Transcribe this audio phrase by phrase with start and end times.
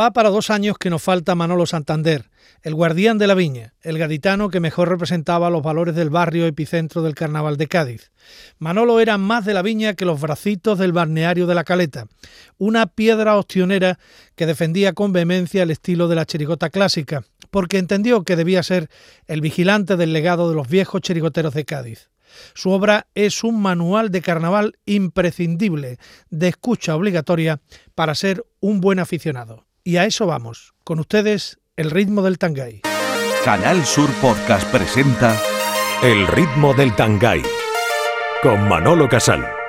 [0.00, 2.30] Va para dos años que nos falta Manolo Santander,
[2.62, 7.02] el guardián de la viña, el gaditano que mejor representaba los valores del barrio epicentro
[7.02, 8.10] del carnaval de Cádiz.
[8.58, 12.06] Manolo era más de la viña que los bracitos del balneario de la Caleta,
[12.56, 13.98] una piedra ostionera
[14.36, 18.88] que defendía con vehemencia el estilo de la chirigota clásica, porque entendió que debía ser
[19.26, 22.08] el vigilante del legado de los viejos chirigoteros de Cádiz.
[22.54, 25.98] Su obra es un manual de carnaval imprescindible,
[26.30, 27.60] de escucha obligatoria
[27.94, 29.66] para ser un buen aficionado.
[29.84, 30.74] Y a eso vamos.
[30.84, 32.82] Con ustedes, el ritmo del Tangay.
[33.44, 35.40] Canal Sur Podcast presenta
[36.02, 37.42] El ritmo del Tangay
[38.42, 39.59] con Manolo Casal.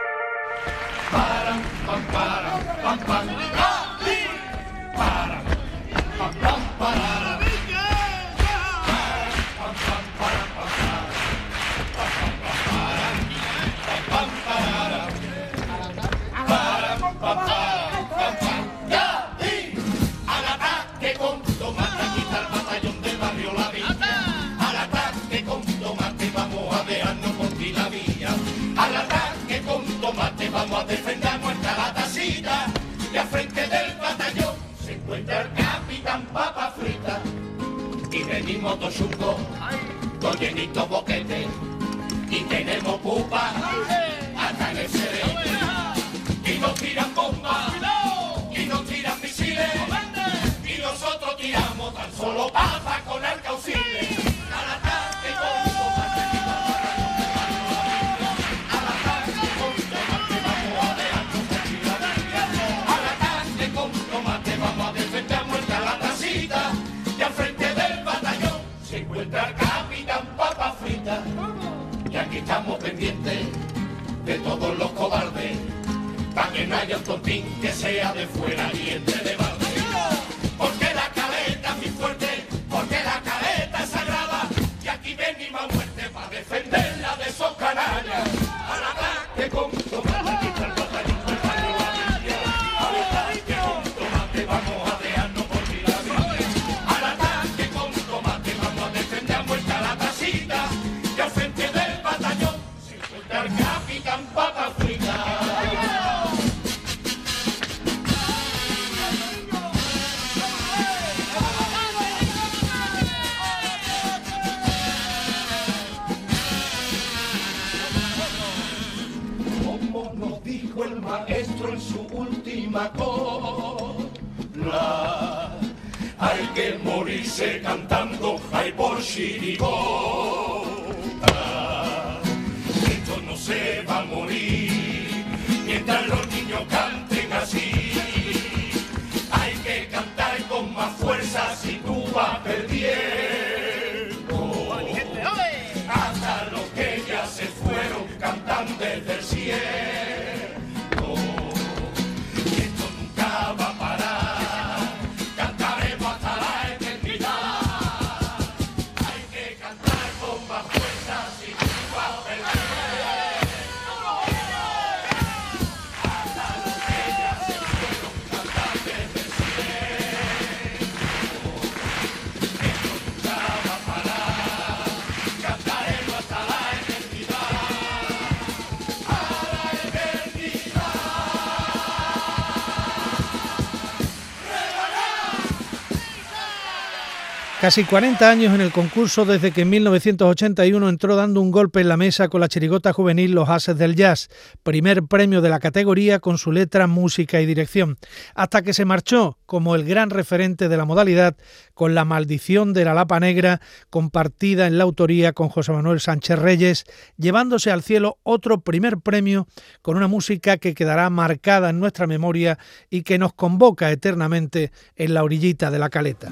[187.72, 191.88] Casi 40 años en el concurso desde que en 1981 entró dando un golpe en
[191.88, 194.28] la mesa con la chirigota juvenil Los Haces del Jazz,
[194.62, 197.98] primer premio de la categoría con su letra, música y dirección,
[198.36, 201.38] hasta que se marchó como el gran referente de la modalidad
[201.74, 206.40] con La maldición de la lapa negra, compartida en la autoría con José Manuel Sánchez
[206.40, 206.84] Reyes,
[207.16, 209.48] llevándose al cielo otro primer premio
[209.82, 212.60] con una música que quedará marcada en nuestra memoria
[212.90, 216.32] y que nos convoca eternamente en la orillita de la caleta.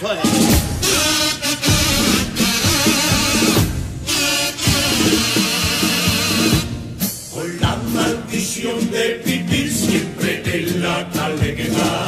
[0.00, 0.10] Con
[7.60, 12.07] la maldición de vivir siempre en la caleta,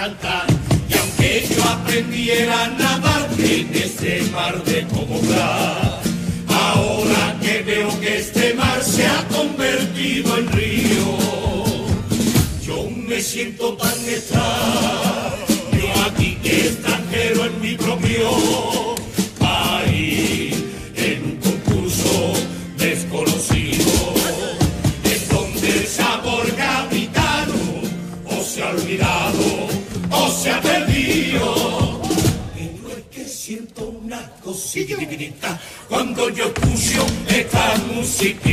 [0.00, 6.00] Y aunque yo aprendiera a nadar en este mar de Comodá,
[6.48, 11.18] ahora que veo que este mar se ha convertido en río,
[12.64, 14.42] yo me siento tan extraño
[16.06, 18.69] aquí extranjero en mi propio
[35.88, 38.48] cuando yo escucho esta música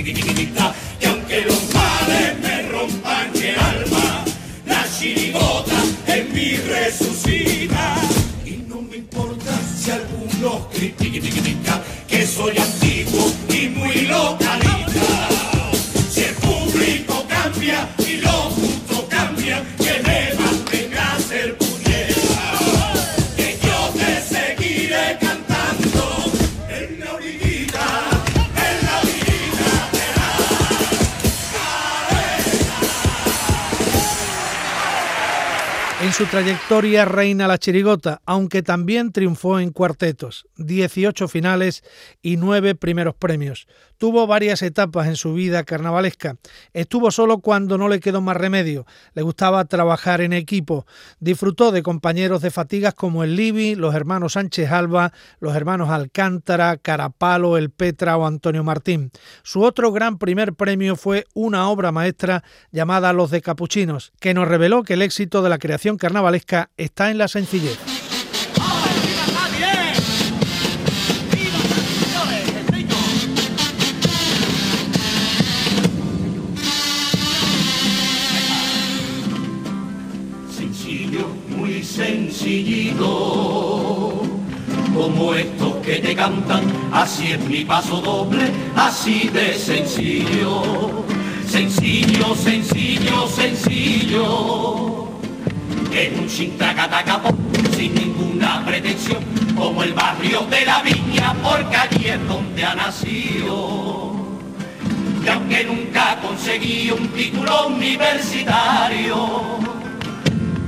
[36.18, 41.84] su trayectoria reina la chirigota, aunque también triunfó en cuartetos, 18 finales
[42.24, 43.68] y 9 primeros premios.
[43.98, 46.36] Tuvo varias etapas en su vida carnavalesca.
[46.74, 48.86] Estuvo solo cuando no le quedó más remedio.
[49.14, 50.86] Le gustaba trabajar en equipo.
[51.20, 56.78] Disfrutó de compañeros de fatigas como el Libi, los hermanos Sánchez Alba, los hermanos Alcántara,
[56.78, 59.12] Carapalo, el Petra o Antonio Martín.
[59.44, 64.48] Su otro gran primer premio fue una obra maestra llamada Los de Capuchinos, que nos
[64.48, 67.97] reveló que el éxito de la creación carnavalesca está en la sencillez.
[84.94, 86.64] Como estos que te cantan,
[86.94, 91.04] así es mi paso doble, así de sencillo.
[91.46, 95.08] Sencillo, sencillo, sencillo.
[95.92, 97.36] En un chintacatacapo,
[97.76, 99.24] sin ninguna pretensión,
[99.56, 104.16] como el barrio de la viña, porque allí es donde ha nacido.
[105.22, 109.77] Y aunque nunca conseguí un título universitario,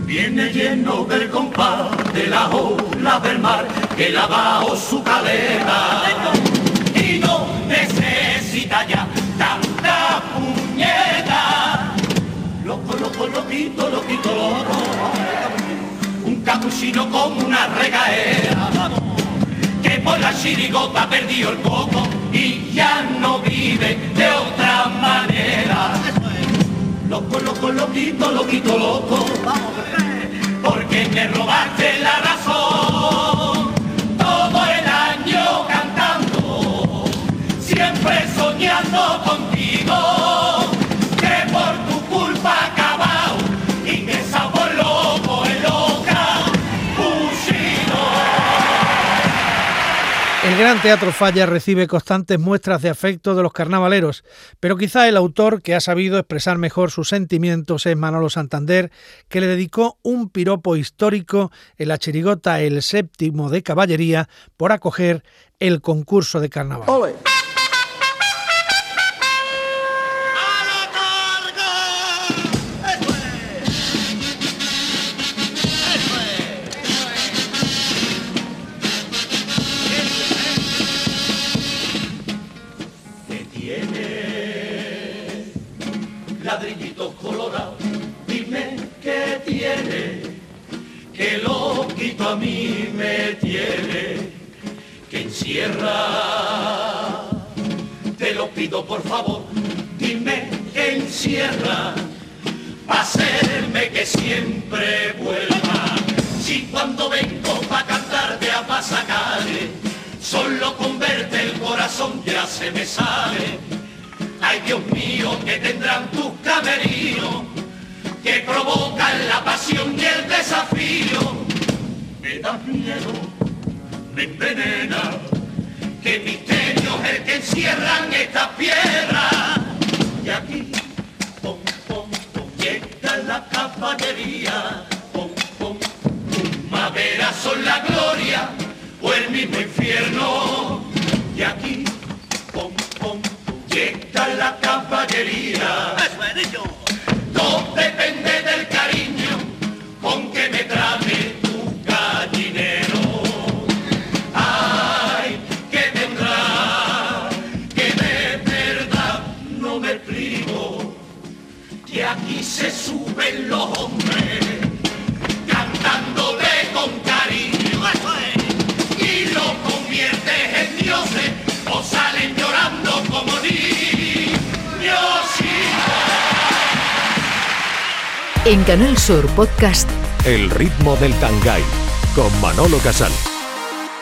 [0.09, 6.01] Viene lleno del compás de la ola del mar que la bajo su caleta
[6.95, 9.07] y no necesita ya
[9.38, 11.94] tanta puñeta.
[12.65, 14.81] Loco, loco, loquito, loquito, loco.
[16.25, 18.89] Un capuchino como una regaera
[19.83, 22.01] que por la chirigota perdió el coco
[22.33, 26.19] y ya no vive de otra manera.
[27.09, 29.25] Loco, loco, loquito, loquito, loco.
[30.63, 33.73] Porque me robaste la razón.
[34.15, 37.06] Todo el año cantando,
[37.59, 40.19] siempre soñando contigo.
[50.50, 54.24] El Gran Teatro Falla recibe constantes muestras de afecto de los carnavaleros,
[54.60, 58.90] pero quizá el autor que ha sabido expresar mejor sus sentimientos es Manolo Santander,
[59.28, 65.24] que le dedicó un piropo histórico en la chirigota El Séptimo de Caballería por acoger
[65.60, 67.13] el concurso de carnaval.
[93.49, 94.29] Tiene,
[95.09, 95.95] que encierra.
[98.18, 99.44] Te lo pido por favor,
[99.97, 101.95] dime que encierra,
[102.87, 105.95] hacerme que siempre vuelva.
[106.44, 109.71] Si cuando vengo pa' cantarte a pasacale,
[110.21, 113.57] solo con verte el corazón ya se me sale.
[114.41, 117.45] Ay Dios mío, que tendrán tus camerinos,
[118.23, 121.39] que provocan la pasión y el desafío.
[122.21, 123.39] Me da miedo,
[124.19, 125.11] me envenena,
[126.04, 129.59] que misterio es el que encierran estas piedras.
[130.26, 130.71] Y aquí,
[131.42, 131.57] pom,
[131.88, 134.83] pom, pom, llega la caballería,
[135.14, 135.78] pom, pom,
[136.31, 138.49] primaveras son la gloria
[139.02, 140.83] o el mismo infierno.
[141.38, 141.85] Y aquí,
[142.52, 143.21] pom, pom,
[143.69, 145.95] llega la caballería.
[147.33, 148.68] Todo depende del
[163.38, 164.40] los hombres,
[165.48, 167.80] cantándote con cariño,
[168.98, 171.31] y lo conviertes en dioses,
[171.71, 173.59] o salen llorando como niños.
[178.45, 179.90] En Canal Sur Podcast,
[180.26, 181.64] El ritmo del Tangay,
[182.16, 183.12] con Manolo Casal.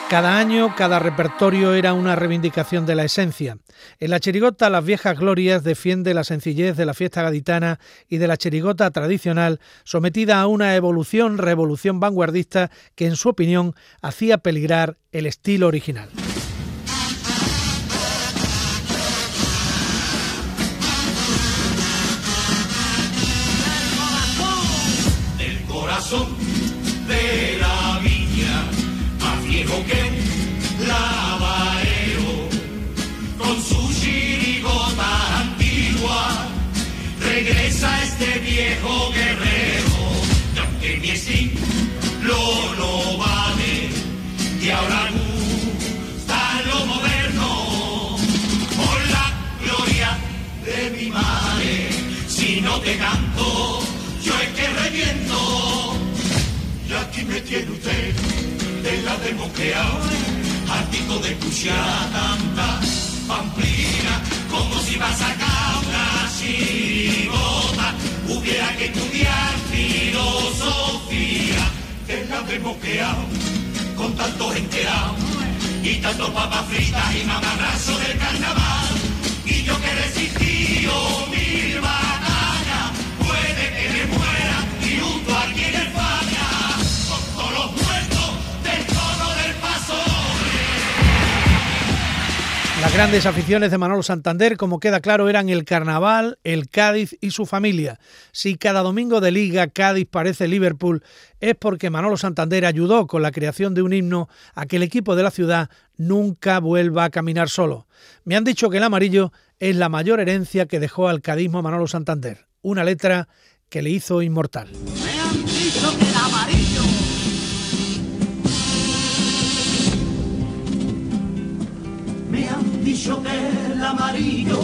[0.09, 3.57] Cada año, cada repertorio era una reivindicación de la esencia.
[3.99, 8.27] En la chirigota Las Viejas Glorias defiende la sencillez de la fiesta gaditana y de
[8.27, 14.97] la chirigota tradicional, sometida a una evolución, revolución vanguardista que, en su opinión, hacía peligrar
[15.11, 16.07] el estilo original.
[52.77, 52.97] No te
[54.23, 55.95] yo es que reviento.
[56.87, 58.15] Y aquí me tiene usted
[58.83, 59.83] de la democracia,
[60.69, 62.79] artico de cuchara tanta
[63.27, 67.95] pamplina, como si va a sacar una chirigota,
[68.27, 71.71] hubiera que estudiar filosofía,
[72.05, 73.15] que la democracia,
[73.95, 75.15] con tanto enterado,
[75.83, 78.97] y tanto papas fritas y mamarrazo del carnaval,
[79.45, 80.93] y yo que he resistido
[81.31, 81.81] mil
[92.81, 97.31] Las grandes aficiones de Manolo Santander, como queda claro, eran el carnaval, el Cádiz y
[97.31, 97.99] su familia.
[98.31, 101.03] Si cada domingo de liga Cádiz parece Liverpool,
[101.39, 105.15] es porque Manolo Santander ayudó con la creación de un himno a que el equipo
[105.15, 107.87] de la ciudad nunca vuelva a caminar solo.
[108.25, 111.87] Me han dicho que el amarillo es la mayor herencia que dejó al cadismo Manolo
[111.87, 113.27] Santander, una letra
[113.69, 114.69] que le hizo inmortal.
[115.03, 116.76] Me han dicho que el amarillo
[123.07, 124.59] dicho que el amarillo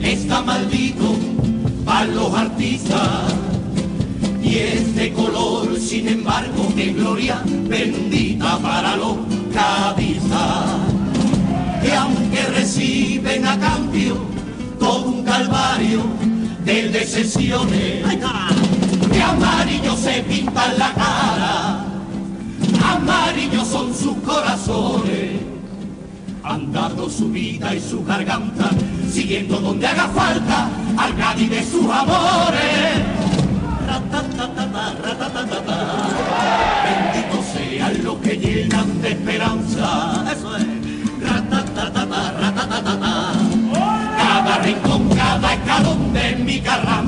[0.00, 1.16] está maldito
[1.84, 3.34] para los artistas.
[4.40, 9.16] Y este color, sin embargo, de gloria bendita para los
[9.52, 10.66] cadistas
[11.82, 14.18] que aunque reciben a cambio
[14.78, 16.02] todo un calvario
[16.64, 18.04] de decepciones,
[19.10, 21.84] de amarillo se pintan la cara,
[22.94, 25.53] amarillos son sus corazones,
[26.44, 28.70] han dado su vida y su garganta,
[29.10, 33.02] siguiendo donde haga falta al Cádiz de sus amores.
[33.86, 34.94] Ratatatata.
[36.84, 40.24] Bendito sean los que llenan de esperanza.
[40.30, 40.64] Eso es.
[44.16, 47.03] Cada rincón, cada escalón de mi carranza.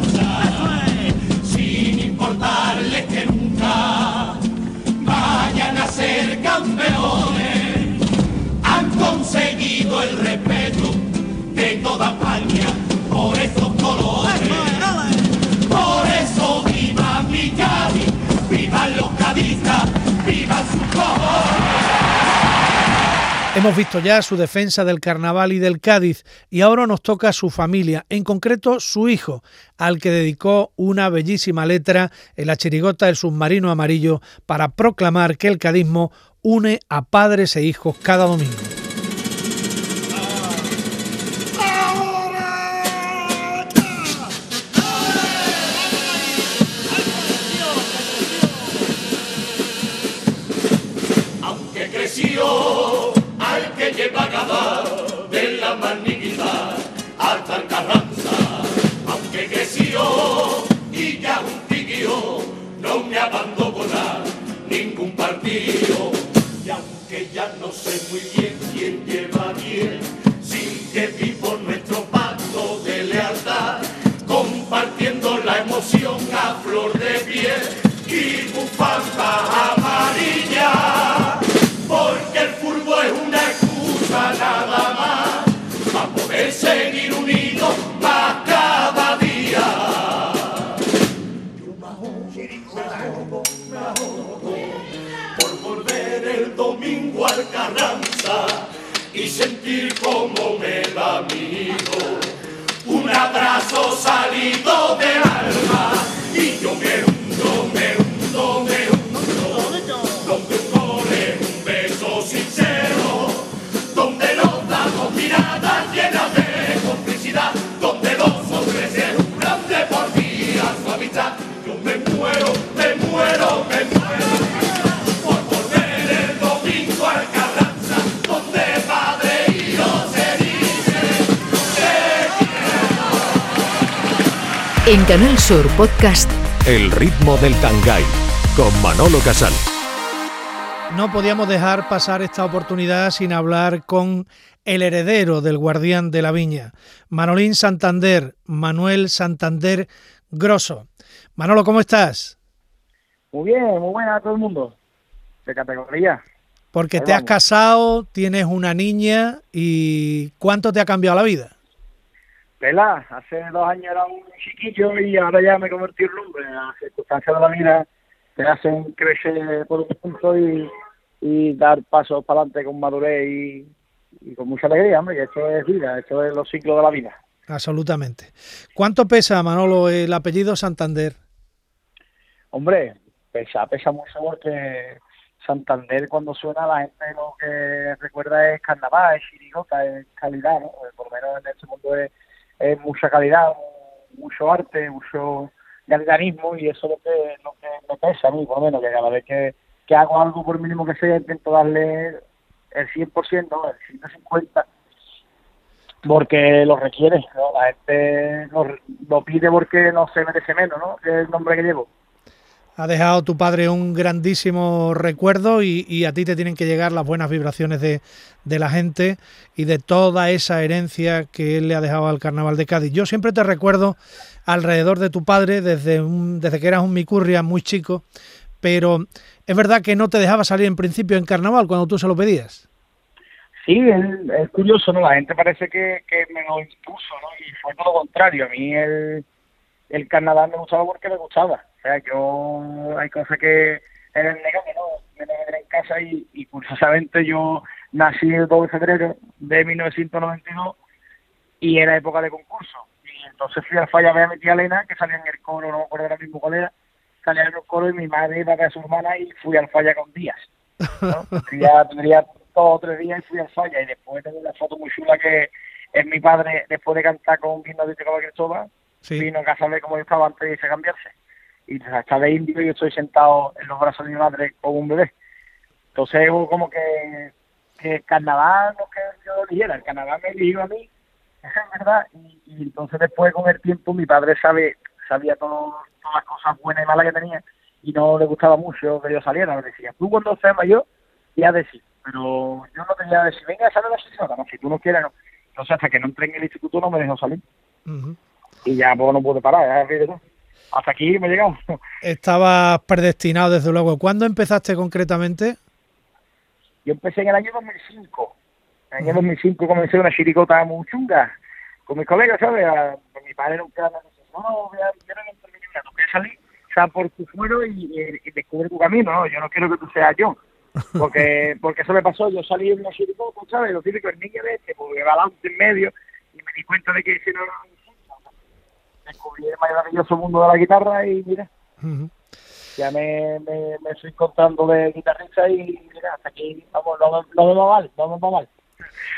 [23.66, 27.50] Hemos visto ya su defensa del carnaval y del Cádiz y ahora nos toca su
[27.50, 29.42] familia, en concreto su hijo,
[29.76, 35.48] al que dedicó una bellísima letra en la chirigota El submarino amarillo para proclamar que
[35.48, 38.54] el cadismo une a padres e hijos cada domingo.
[60.96, 62.38] Y ya tigrio
[62.80, 64.24] no me abandona
[64.68, 66.10] ningún partido,
[66.64, 70.00] y aunque ya no sé muy bien quién lleva bien,
[70.42, 73.82] sin que vivo nuestro pacto de lealtad,
[74.26, 77.62] compartiendo la emoción a flor de piel
[78.06, 81.38] y bufanda amarilla,
[81.86, 84.85] porque el fútbol es una excusa nada
[99.12, 101.74] y sentir como me da mi.
[102.86, 105.92] Un abrazo salido del alma
[106.34, 107.05] y yo quiero
[134.88, 136.30] En Canal Sur Podcast,
[136.64, 138.04] El ritmo del Tangay,
[138.54, 139.52] con Manolo Casal.
[140.96, 144.28] No podíamos dejar pasar esta oportunidad sin hablar con
[144.64, 146.70] el heredero del guardián de la viña,
[147.08, 149.88] Manolín Santander, Manuel Santander
[150.30, 150.86] Grosso.
[151.34, 152.38] Manolo, ¿cómo estás?
[153.32, 154.72] Muy bien, muy buena a todo el mundo,
[155.46, 156.22] de categoría.
[156.70, 161.55] Porque te has casado, tienes una niña y ¿cuánto te ha cambiado la vida?
[162.66, 166.44] Hace dos años era un chiquillo y ahora ya me convertí en lumbre.
[166.50, 167.86] Las circunstancias de la vida
[168.34, 170.68] te hacen crecer por un punto y,
[171.20, 173.68] y dar pasos para adelante con madurez y,
[174.20, 176.90] y con mucha alegría, hombre, que esto es vida, esto es los ciclos de la
[176.90, 177.16] vida.
[177.46, 178.32] Absolutamente.
[178.74, 181.14] ¿Cuánto pesa, Manolo, el apellido Santander?
[182.50, 182.94] Hombre,
[183.30, 184.98] pesa, pesa mucho porque
[185.46, 190.72] Santander cuando suena la gente lo que recuerda es carnaval, es chirigota, es calidad, ¿no?
[190.96, 192.10] Por lo menos en este mundo es,
[192.58, 193.52] es mucha calidad,
[194.16, 195.50] mucho arte, mucho
[195.86, 198.80] galganismo y eso es lo que, lo que me pesa a mí, por lo menos,
[198.80, 199.54] que cada vez que,
[199.86, 202.20] que hago algo por mínimo que sea intento darle
[202.72, 204.64] el 100%, el 150%,
[206.06, 207.52] porque lo requiere, ¿no?
[207.52, 208.66] La gente lo,
[209.08, 210.96] lo pide porque no se merece menos, ¿no?
[210.96, 211.88] Que es el nombre que llevo.
[212.78, 217.06] Ha dejado tu padre un grandísimo recuerdo y, a ti te tienen que llegar las
[217.06, 218.00] buenas vibraciones de,
[218.44, 219.16] la gente
[219.56, 222.92] y de toda esa herencia que él le ha dejado al Carnaval de Cádiz.
[222.92, 223.96] Yo siempre te recuerdo
[224.44, 228.04] alrededor de tu padre desde, un, desde que eras un micurria muy chico,
[228.60, 229.06] pero
[229.46, 232.14] es verdad que no te dejaba salir en principio en Carnaval cuando tú se lo
[232.14, 232.68] pedías.
[233.64, 234.04] Sí, es,
[234.38, 235.00] es curioso, ¿no?
[235.00, 237.28] La gente parece que, que me lo impuso, ¿no?
[237.40, 238.44] Y fue todo lo contrario.
[238.44, 239.24] A mí el,
[239.88, 241.64] el carnaval me gustaba porque me gustaba.
[241.78, 243.80] O sea, yo hay cosas que
[244.14, 244.82] era el negro que no,
[245.18, 250.76] me negué en casa y, y curiosamente yo nací el 2 de febrero de 1992
[251.60, 252.78] y era época de concurso.
[253.04, 255.40] Y entonces fui al falla a ver a mi tía Elena, que salía en el
[255.40, 256.72] coro, no me acuerdo ahora mismo cuál era,
[257.24, 259.56] salía en el coro y mi madre iba a ver a su hermana y fui
[259.56, 260.36] al falla con días.
[261.00, 261.26] ¿no?
[261.52, 264.76] ya tendría dos o tres días y fui al falla y después tengo una foto
[264.76, 265.50] muy chula que
[265.92, 268.70] es mi padre después de cantar con Vino de Cristóbal
[269.06, 269.20] sí.
[269.20, 271.10] vino a casa de como yo estaba antes de irse a cambiarse.
[271.66, 274.88] Y está de indio yo estoy sentado en los brazos de mi madre con un
[274.88, 275.12] bebé.
[275.88, 277.32] Entonces como que,
[277.78, 280.88] que el carnaval no que yo eligiera, el carnaval me eligió a mí,
[281.38, 282.06] esa es verdad.
[282.12, 284.76] Y, y, entonces después con el tiempo mi padre sabe
[285.08, 287.44] sabía todo, todas las cosas buenas y malas que tenía
[287.82, 289.54] y no le gustaba mucho que yo saliera.
[289.54, 290.84] Me decía, tú cuando seas mayor,
[291.36, 291.82] ya decir.
[292.04, 294.28] Pero yo no tenía que decir, venga, sale la sesión.
[294.36, 295.12] No, si tú no quieres, no.
[295.48, 297.40] Entonces hasta que no entré en el instituto no me dejó salir.
[297.86, 298.16] Uh -huh
[298.66, 300.20] y ya pues no pude parar, ya,
[300.72, 301.56] hasta aquí me he llegado.
[302.02, 303.98] Estabas predestinado desde luego.
[303.98, 305.56] ¿Cuándo empezaste concretamente?
[306.84, 308.36] Yo empecé en el año 2005.
[308.90, 311.32] En el año 2005 comencé una chiricota muy chunga
[311.84, 312.66] con mis colegas, ¿sabes?
[312.66, 315.22] A, pues mi padre nunca me dice, no, no, voy a, yo no
[315.84, 319.26] no voy a salir, o sea, por tu fuero y, y, descubre tu camino, ¿no?
[319.26, 320.36] Yo no quiero que tú seas yo.
[320.98, 323.72] Porque porque eso me pasó, yo salí en una chiricota, ¿sabes?
[323.72, 325.90] Lo típico, el niño de este, porque va adelante en medio,
[326.34, 327.40] y me di cuenta de que si no
[329.06, 331.48] descubrí el maravilloso mundo de la guitarra y mira,
[331.82, 332.10] uh -huh.
[332.76, 337.54] ya me, me, me, estoy encontrando de guitarrista y mira, hasta aquí vamos, no, no
[337.54, 338.48] me va mal, no me va mal.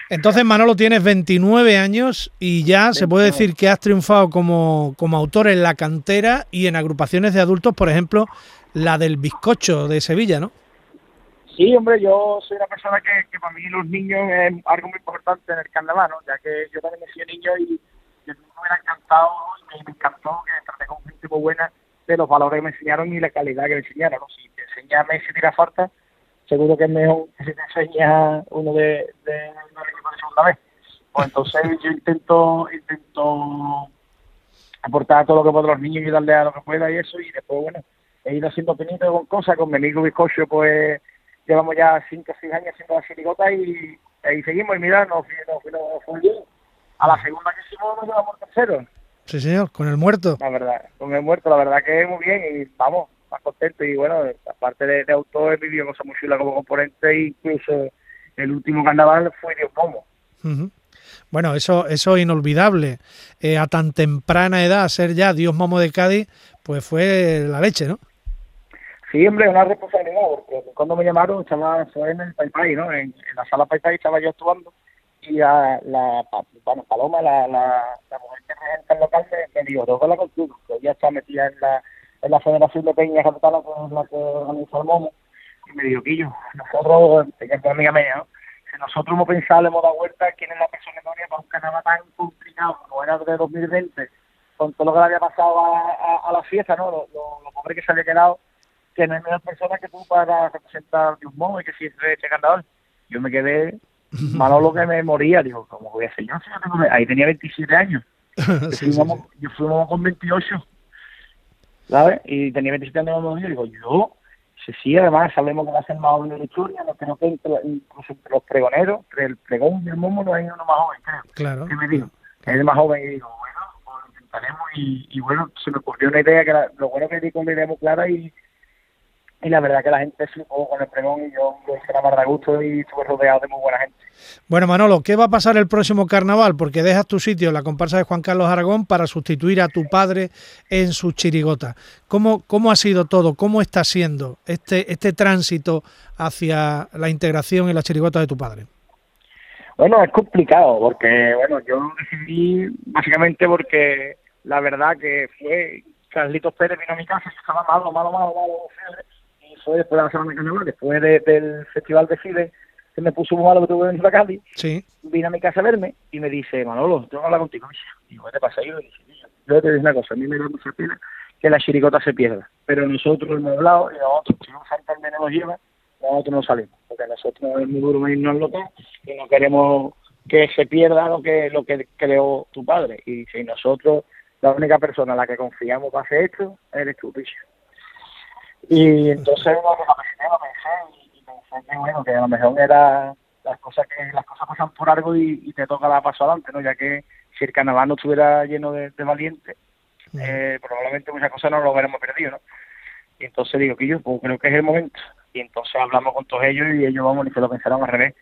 [0.09, 2.95] Entonces, Manolo, tienes 29 años y ya 29.
[2.95, 7.35] se puede decir que has triunfado como, como autor en la cantera y en agrupaciones
[7.35, 8.27] de adultos, por ejemplo,
[8.73, 10.53] la del Bizcocho de Sevilla, ¿no?
[11.57, 14.99] Sí, hombre, yo soy una persona que, que para mí los niños es algo muy
[14.99, 16.17] importante en el carnaval, ¿no?
[16.25, 17.81] ya que yo también he sido niño y
[18.69, 19.31] hubiera encantado
[19.75, 21.73] y me encantó que traté con gente muy buena
[22.07, 24.21] de los valores que me enseñaron y la calidad que me enseñaron.
[24.21, 24.27] ¿no?
[24.29, 25.91] Si te enseña Messi tira falta,
[26.49, 30.45] seguro que es mejor que si te enseña uno de, de, de equipo de segunda
[30.45, 30.59] vez.
[31.13, 33.89] Pues entonces yo intento intento
[34.83, 36.97] aportar todo lo que puedo a los niños y darle a lo que pueda y
[36.97, 37.81] eso, y después, bueno,
[38.25, 41.01] he ido haciendo pinito con cosas, con mi amigo Bizcocho, pues
[41.47, 45.27] llevamos ya 5 o 6 años haciendo la chirigota y ahí seguimos, y mira, nos,
[45.27, 46.37] nos, nos, nos fue bien
[46.99, 48.87] a la segunda que hicimos nos llevamos tercero.
[49.25, 50.37] Sí, señor, con el muerto.
[50.41, 53.85] La verdad, con el muerto, la verdad que muy bien y vamos, más contento.
[53.85, 57.89] Y bueno, aparte de, de autor, he vivido cosas muy chulas como componente, incluso
[58.37, 60.05] el último carnaval fue Dios Momo.
[60.45, 60.71] Uh -huh.
[61.31, 62.99] Bueno, eso, eso es inolvidable.
[63.41, 66.29] Eh, a tan temprana edad ser ya Dios Momo de Cádiz,
[66.63, 67.99] pues fue la leche, ¿no?
[69.13, 72.93] Sí, hombre, una responsabilidad, porque cuando me llamaron estaba en el Pai Pai, ¿no?
[72.93, 74.73] En, en la sala Pai Pai estaba yo actuando
[75.29, 76.25] y la, la
[76.65, 80.75] bueno, Paloma, la, la, mujer que regenta el local, me, dijo, tengo la contigo, que
[80.75, 81.83] ella está metida en la,
[82.23, 85.13] en la Federación de Peñas Catalana, que es la que organiza el MOMO,
[85.67, 88.25] y me dijo, Quillo, nosotros, ella es amiga mía,
[88.71, 91.49] si nosotros hemos pensado, le hemos dado vuelta, quién es la persona idónea para un
[91.49, 94.09] carnaval tan complicado, como era de 2020,
[94.57, 96.91] con todo lo que le había pasado a, la fiesta, ¿no?
[96.91, 97.09] Lo,
[97.45, 98.39] lo, pobre que se había quedado,
[98.95, 101.95] que no hay menos personas que tú para representar un modo y que si es
[101.95, 102.65] este cantador.
[103.09, 103.79] Yo me quedé
[104.11, 106.35] malo lo que me moría, digo, ¿cómo voy a hacer yo?
[106.91, 108.03] Ahí tenía 27 años.
[108.39, 110.67] Yo, fui con 28,
[111.89, 112.21] ¿sabes?
[112.25, 114.13] Y tenía 27 años, y digo, yo
[114.65, 117.17] Sí, sí, además sabemos que va a ser más joven de la historia, no creo
[117.17, 120.77] que incluso entre los pregoneros, entre el pregón y el momo no hay uno más
[120.77, 121.23] joven, creo.
[121.35, 121.67] Claro.
[121.67, 122.11] Que me dijo,
[122.43, 125.71] que es el más joven, y digo, bueno, pues lo intentaremos, y, y bueno, se
[125.71, 128.33] me ocurrió una idea que lo bueno que di con la idea muy clara y,
[129.41, 132.03] y la verdad que la gente flipó con el pregón y yo lo hice la
[132.03, 133.97] más de gusto y estuve rodeado de muy buena gente.
[134.49, 136.57] Bueno, Manolo, ¿qué va a pasar el próximo carnaval?
[136.57, 139.85] Porque dejas tu sitio en la comparsa de Juan Carlos Aragón para sustituir a tu
[139.89, 140.31] padre
[140.71, 141.77] en su chirigota.
[142.09, 143.35] ¿Cómo, cómo ha sido todo?
[143.35, 145.85] ¿Cómo está siendo este, este tránsito
[146.17, 148.67] hacia la integración en la chirigota de tu padre?
[149.77, 156.79] Bueno, es complicado porque, bueno, yo decidí básicamente porque la verdad que fue Carlitos Pérez
[156.81, 158.55] vino a mi casa y estaba malo, malo, malo, malo,
[159.67, 162.53] después de la semana de carnaval, después del festival de Fide
[162.95, 164.85] que me puso muy malo que tuve que venir a Cádiz, sí.
[165.03, 167.69] vine a mi casa a verme y me dice, Manolo, tengo que hablar contigo.
[168.09, 168.61] Y yo, ¿qué te pasa?
[168.61, 168.81] Y yo,
[169.47, 170.99] yo te digo una cosa, a mí me da mucha pena
[171.39, 175.31] que la chiricota se pierda, pero nosotros hemos hablado y nosotros, si un Santander nos
[175.31, 175.59] lleva,
[176.03, 178.69] nosotros no salimos, porque nosotros es muy duro irnos al local
[179.05, 179.95] y no queremos
[180.29, 183.01] que se pierda lo que lo que creó tu padre.
[183.07, 184.05] Y si nosotros,
[184.41, 187.37] la única persona en la que confiamos para hacer esto, eres tú, picho.
[188.69, 190.99] Y entonces lo pensé, lo pensé
[191.69, 195.17] que bueno, que a lo mejor era las cosas que las cosas pasan por algo
[195.17, 196.61] y, te toca dar paso adelante, ¿no?
[196.61, 197.05] Ya que
[197.39, 199.57] si el carnaval no estuviera lleno de, valientes,
[200.19, 202.41] eh, probablemente muchas cosas no lo hubiéramos perdido, ¿no?
[203.19, 205.01] Y entonces digo que yo pues, creo que es el momento.
[205.33, 208.15] Y entonces hablamos con todos ellos y ellos vamos y se lo pensaron al revés.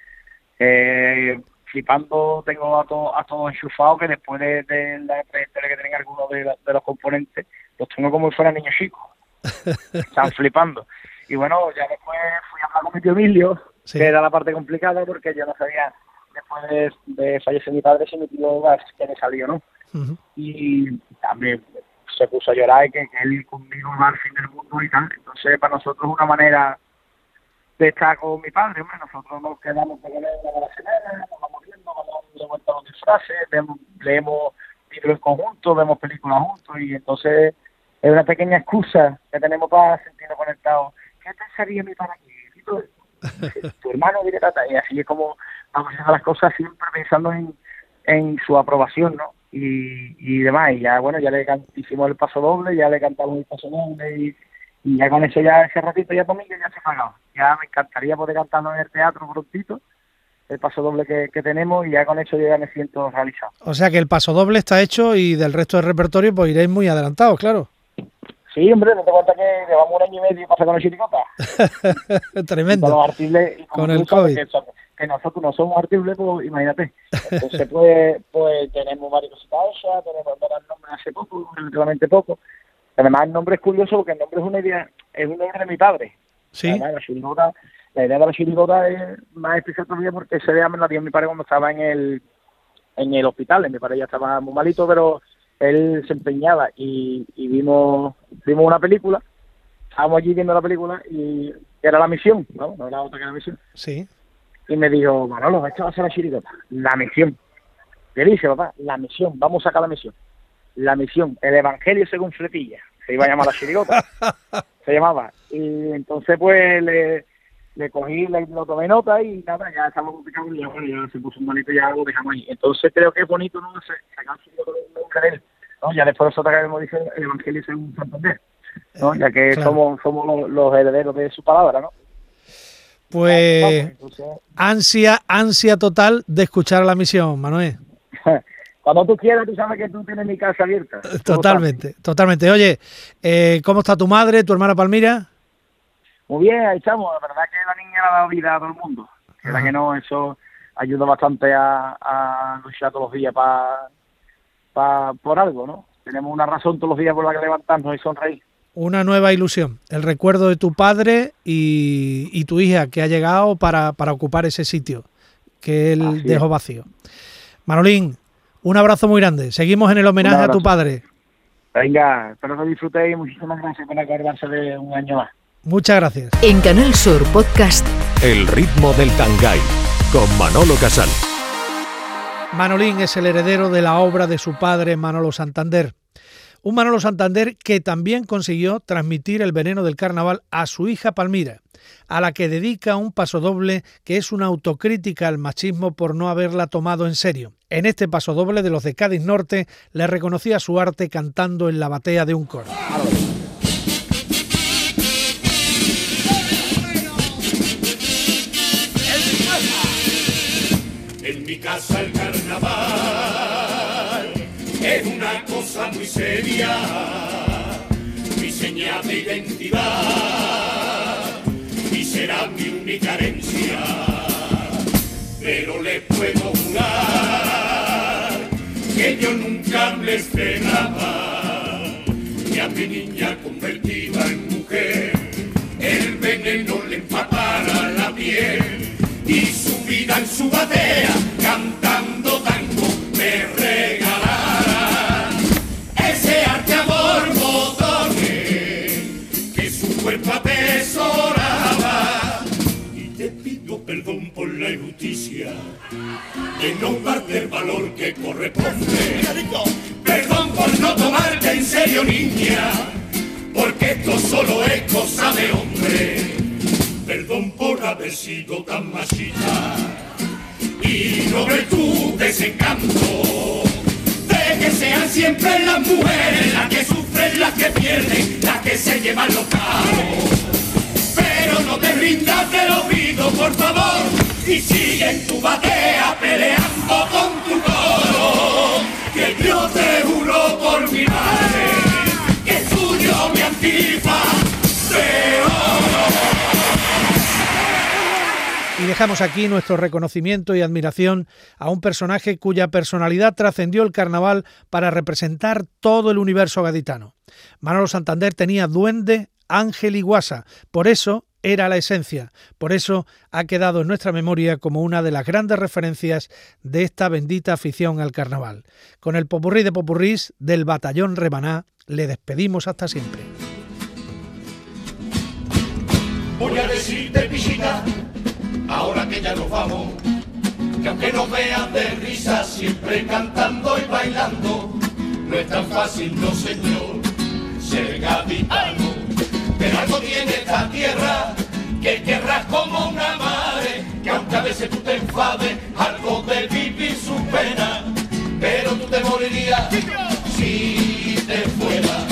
[0.59, 5.95] Eh, flipando tengo a, todos a todos enchufados que después de, la trayectoria que tienen
[5.95, 7.47] algunos de, de, los componentes,
[7.79, 9.16] los tengo como si fueran niños chicos.
[9.93, 10.87] Están flipando.
[11.29, 12.19] Y bueno, ya después
[12.51, 15.55] fui a hablar con mi tío Emilio, que era la parte complicada porque yo no
[15.59, 15.93] sabía,
[16.35, 18.63] después de, fallecer mi padre, si mi tío
[18.97, 19.63] que me salió, ¿no?
[20.37, 21.65] Y también
[22.17, 25.09] se puso a llorar y que, él conmigo va al fin del mundo y tal.
[25.17, 26.79] Entonces, para nosotros es una manera
[27.79, 28.99] de estar con mi padre, hombre.
[28.99, 32.75] Nosotros nos quedamos con él una la semana, nos vamos viendo, vamos de vuelta a
[32.75, 33.37] los disfraces,
[34.01, 34.53] leemos
[34.91, 37.55] libros en conjunto, vemos películas juntos y entonces
[38.03, 40.93] es una pequeña excusa que tenemos para sentirnos conectados
[41.27, 42.27] ¿qué pensaría mi para aquí?
[43.83, 45.37] tu hermano viene tata, y así es como
[45.73, 47.55] vamos a hacer las cosas siempre pensando en,
[48.05, 49.33] en su aprobación, ¿no?
[49.53, 53.39] Y, y demás, y ya bueno, ya le hicimos el paso doble, ya le cantamos
[53.39, 54.37] el paso doble y,
[54.85, 57.15] y ya con eso ya ese ratito ya conmigo ya se ha pagado.
[57.35, 59.81] Ya me encantaría poder cantarlo en el teatro prontito,
[60.49, 63.53] el paso doble que, que, tenemos y ya con eso yo ya me siento realizado.
[63.61, 66.69] O sea que el paso doble está hecho y del resto del repertorio pues iréis
[66.69, 67.69] muy adelantados, claro.
[68.57, 71.19] Sí, hombre, no te cuenta que llevamos un año y medio para con el chiricota.
[72.47, 72.87] Tremendo.
[72.87, 74.35] Con, los con el COVID.
[74.97, 76.95] Que, nosotros no somos artibles, pues imagínate.
[77.31, 82.39] Entonces, pues, pues tenemos varias cositas hechas, tenemos el nombre hace poco, relativamente poco.
[82.97, 85.67] Además, el nombre es curioso porque el nombre es una idea, es un nombre de
[85.67, 86.17] mi padre.
[86.51, 86.71] Sí.
[86.71, 86.93] Además,
[87.37, 87.53] la,
[87.93, 91.03] la idea de la chirigota es más especial todavía porque ese día me la dio
[91.03, 92.23] mi padre cuando estaba en el,
[92.97, 93.69] en el hospital.
[93.69, 95.21] Mi padre ya estaba muy malito, pero
[95.61, 98.15] él se empeñaba y, y vimos,
[98.45, 99.23] vimos una película,
[99.89, 102.75] estábamos allí viendo la película y era la misión, ¿no?
[102.77, 103.59] No era otra que la misión.
[103.75, 104.07] Sí.
[104.69, 107.37] Y me dijo, Manolo, esta va a ser la chirigota, la misión.
[108.15, 108.73] ¿Qué dice, papá?
[108.79, 110.15] La misión, vamos a sacar la misión.
[110.75, 114.05] La misión, el Evangelio según Fletilla, se iba a llamar la chirigota,
[114.85, 115.33] se llamaba.
[115.51, 117.25] Y entonces pues le
[117.77, 121.13] le cogí, le, lo tomé nota y nada, ya estamos complicados y ya, bueno, ya
[121.13, 122.47] se puso un bonito y ya lo dejamos ahí.
[122.49, 123.73] Entonces creo que es bonito, ¿no?
[124.17, 124.39] Sacar
[125.23, 125.43] de él,
[125.83, 125.93] ¿no?
[125.93, 128.41] Ya después nosotros acabamos dice el Evangelio un Santander,
[129.01, 129.15] ¿no?
[129.15, 131.91] Ya que somos, somos los, herederos de su palabra, ¿no?
[133.11, 133.93] Pues
[134.57, 137.77] ansia, ansia total de escuchar la misión, Manuel.
[138.83, 141.01] Cuando tú quieras, tú sabes que tú tienes mi casa abierta.
[141.25, 142.51] Totalmente, totalmente.
[142.51, 142.79] Oye,
[143.23, 145.29] eh, ¿cómo está tu madre, tu hermana Palmira?
[146.29, 147.13] Muy bien, ahí estamos.
[147.21, 149.09] La verdad que la niña le ha dado vida a todo el mundo.
[149.45, 150.37] La que no, eso
[150.75, 153.89] ayuda bastante a, luchar todos los días para
[154.73, 155.87] pa, por algo, ¿no?
[156.05, 158.43] Tenemos una razón todos los días por la que levantarnos y sonreír.
[158.75, 163.95] Una nueva ilusión, el recuerdo de tu padre y, tu hija que ha llegado para,
[164.13, 165.05] ocupar ese sitio
[165.61, 166.85] que él dejó vacío.
[167.65, 168.17] Manolín,
[168.63, 169.51] un abrazo muy grande.
[169.51, 171.03] Seguimos en el homenaje a tu padre.
[171.73, 175.31] Venga, espero que disfrutéis y muchísimas gracias por acordarse de un año más.
[175.67, 176.31] Muchas gracias.
[176.43, 177.85] En Canal Sur Podcast.
[178.23, 179.59] El ritmo del Tangay
[180.13, 181.09] con Manolo Casal.
[182.53, 185.97] Manolín es el heredero de la obra de su padre Manolo Santander.
[186.63, 191.63] Un Manolo Santander que también consiguió transmitir el veneno del carnaval a su hija Palmira,
[192.07, 196.29] a la que dedica un paso doble que es una autocrítica al machismo por no
[196.29, 197.55] haberla tomado en serio.
[197.71, 201.81] En este paso doble de los de Cádiz Norte le reconocía su arte cantando en
[201.81, 202.71] la batea de un coro.
[211.77, 212.73] El carnaval.
[214.83, 216.75] Es una cosa muy seria,
[218.41, 219.85] mi señal de identidad.
[221.93, 223.79] Y será mi única herencia.
[225.39, 228.31] Pero le puedo jurar
[228.97, 232.03] que yo nunca me esperaba
[232.51, 235.13] que a mi niña convertida en mujer
[235.79, 238.95] el veneno le empapara la piel
[239.27, 241.16] y su vida en su batea
[256.81, 259.23] no darte el valor que corresponde.
[260.05, 262.71] Perdón por no tomarte en serio niña
[263.55, 266.17] porque esto solo es cosa de hombre.
[267.07, 269.77] Perdón por haber sido tan machista
[270.83, 273.63] y no ver tu desencanto.
[274.29, 279.01] De que sean siempre las mujeres las que sufren, las que pierden, las que se
[279.01, 280.31] llevan los carros.
[281.15, 286.17] Pero no te rindas, te lo pido por favor y sigue en tu batea
[298.79, 301.27] Y dejamos aquí nuestro reconocimiento y admiración
[301.59, 307.15] a un personaje cuya personalidad trascendió el carnaval para representar todo el universo gaditano.
[307.61, 313.45] Manolo Santander tenía duende, ángel y guasa, por eso era la esencia, por eso ha
[313.45, 316.29] quedado en nuestra memoria como una de las grandes referencias
[316.63, 318.65] de esta bendita afición al carnaval.
[319.01, 323.23] Con el popurrí de popurrís del batallón Rebaná le despedimos hasta siempre.
[326.39, 327.83] Voy a decirte, pichita,
[328.69, 329.95] ahora que ya nos vamos,
[330.83, 334.79] que aunque nos vean de risa, siempre cantando y bailando,
[335.29, 337.01] no es tan fácil, no señor,
[337.61, 338.86] ser gaditano.
[339.59, 341.35] Pero algo tiene esta tierra,
[341.83, 346.97] que querrás como una madre, que aunque a veces tú te enfades, algo de vivir
[346.97, 347.85] su pena,
[348.41, 349.69] pero tú te morirías
[350.37, 352.07] si te fuera.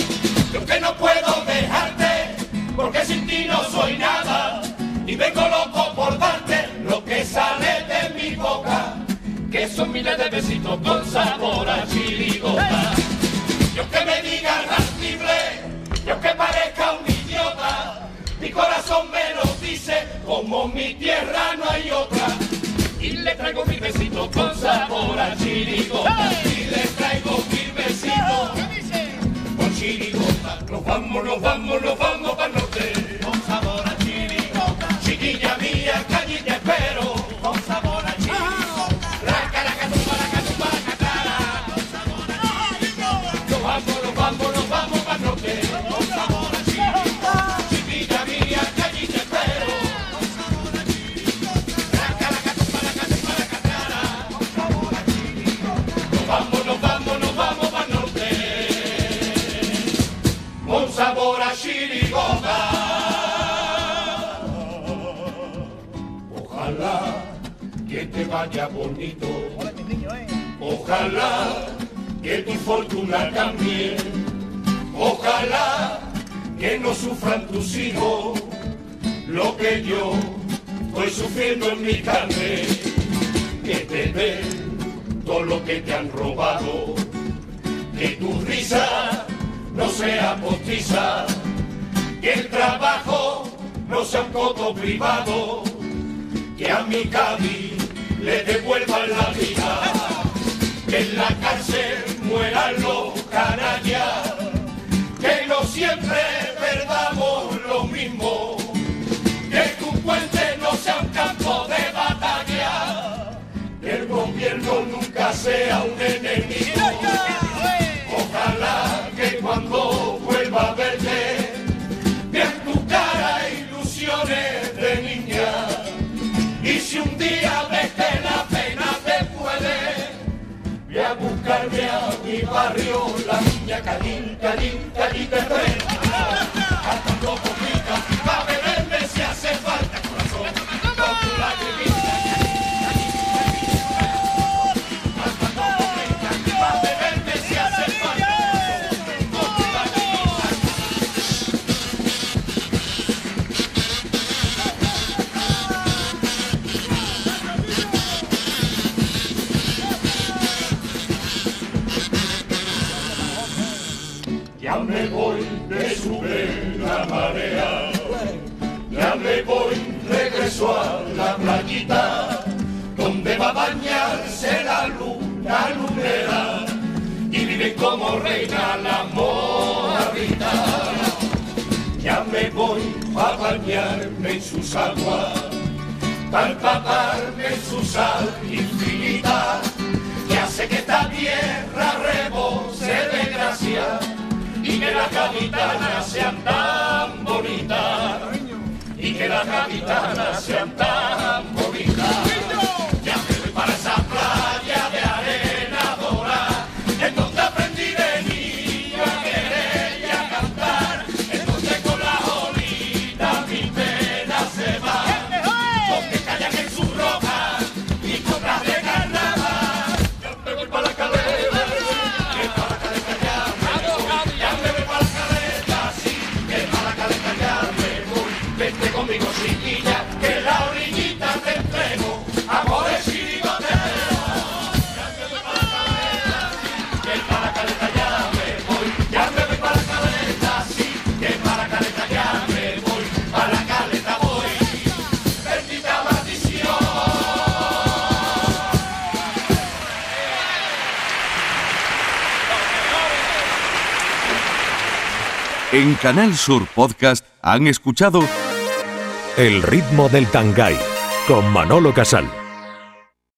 [0.53, 2.37] Yo que no puedo dejarte,
[2.77, 4.63] porque sin ti no soy nada,
[5.07, 8.95] y vengo loco por darte lo que sale de mi boca,
[9.51, 12.93] que son miles de besitos con sabor a chirigota.
[13.75, 15.63] Yo que me diga rastible,
[16.07, 17.14] yo que parezca un
[18.85, 22.29] corazón me lo dice, como mi tierra no hay otra.
[23.01, 28.55] Y le traigo mi besito con sabor a chirigota, y le traigo mi besito
[29.57, 30.61] con chirigota.
[30.71, 33.04] Nos vamos, nos vamos, nos vamos para el norte.
[68.35, 69.29] Vaya bonito.
[70.61, 71.67] Ojalá
[72.21, 73.97] que tu fortuna cambie.
[74.99, 76.01] Ojalá
[76.59, 78.43] que no sufran tus hijos
[79.29, 80.13] lo que yo
[80.87, 82.53] estoy sufriendo en mi carne.
[83.65, 86.95] Que te den todo lo que te han robado.
[87.97, 89.27] Que tu risa
[89.77, 91.27] no sea postiza,
[92.21, 93.45] que el trabajo
[93.89, 95.63] no sea un coto privado,
[96.59, 97.64] que a mi Cádiz
[98.25, 99.83] le devuelvan la vida,
[100.89, 104.33] que en la cárcel mueran los canallas,
[105.21, 106.23] que no siempre
[106.59, 108.57] perdamos lo mismo,
[109.51, 113.39] que tu puente no sea un campo de batalla,
[113.83, 116.81] que el gobierno nunca sea un enemigo.
[118.17, 121.53] Ojalá que cuando vuelva a verte
[122.31, 125.51] vean tu cara ilusiones de niña.
[126.63, 127.94] Y si un día ves
[131.25, 135.95] buscarme a mi barrio, la niña Calín, Calín, Calín te frena.
[256.05, 258.21] Canal Sur Podcast han escuchado
[259.39, 260.77] El ritmo del Tangay
[261.27, 262.44] con Manolo Casal.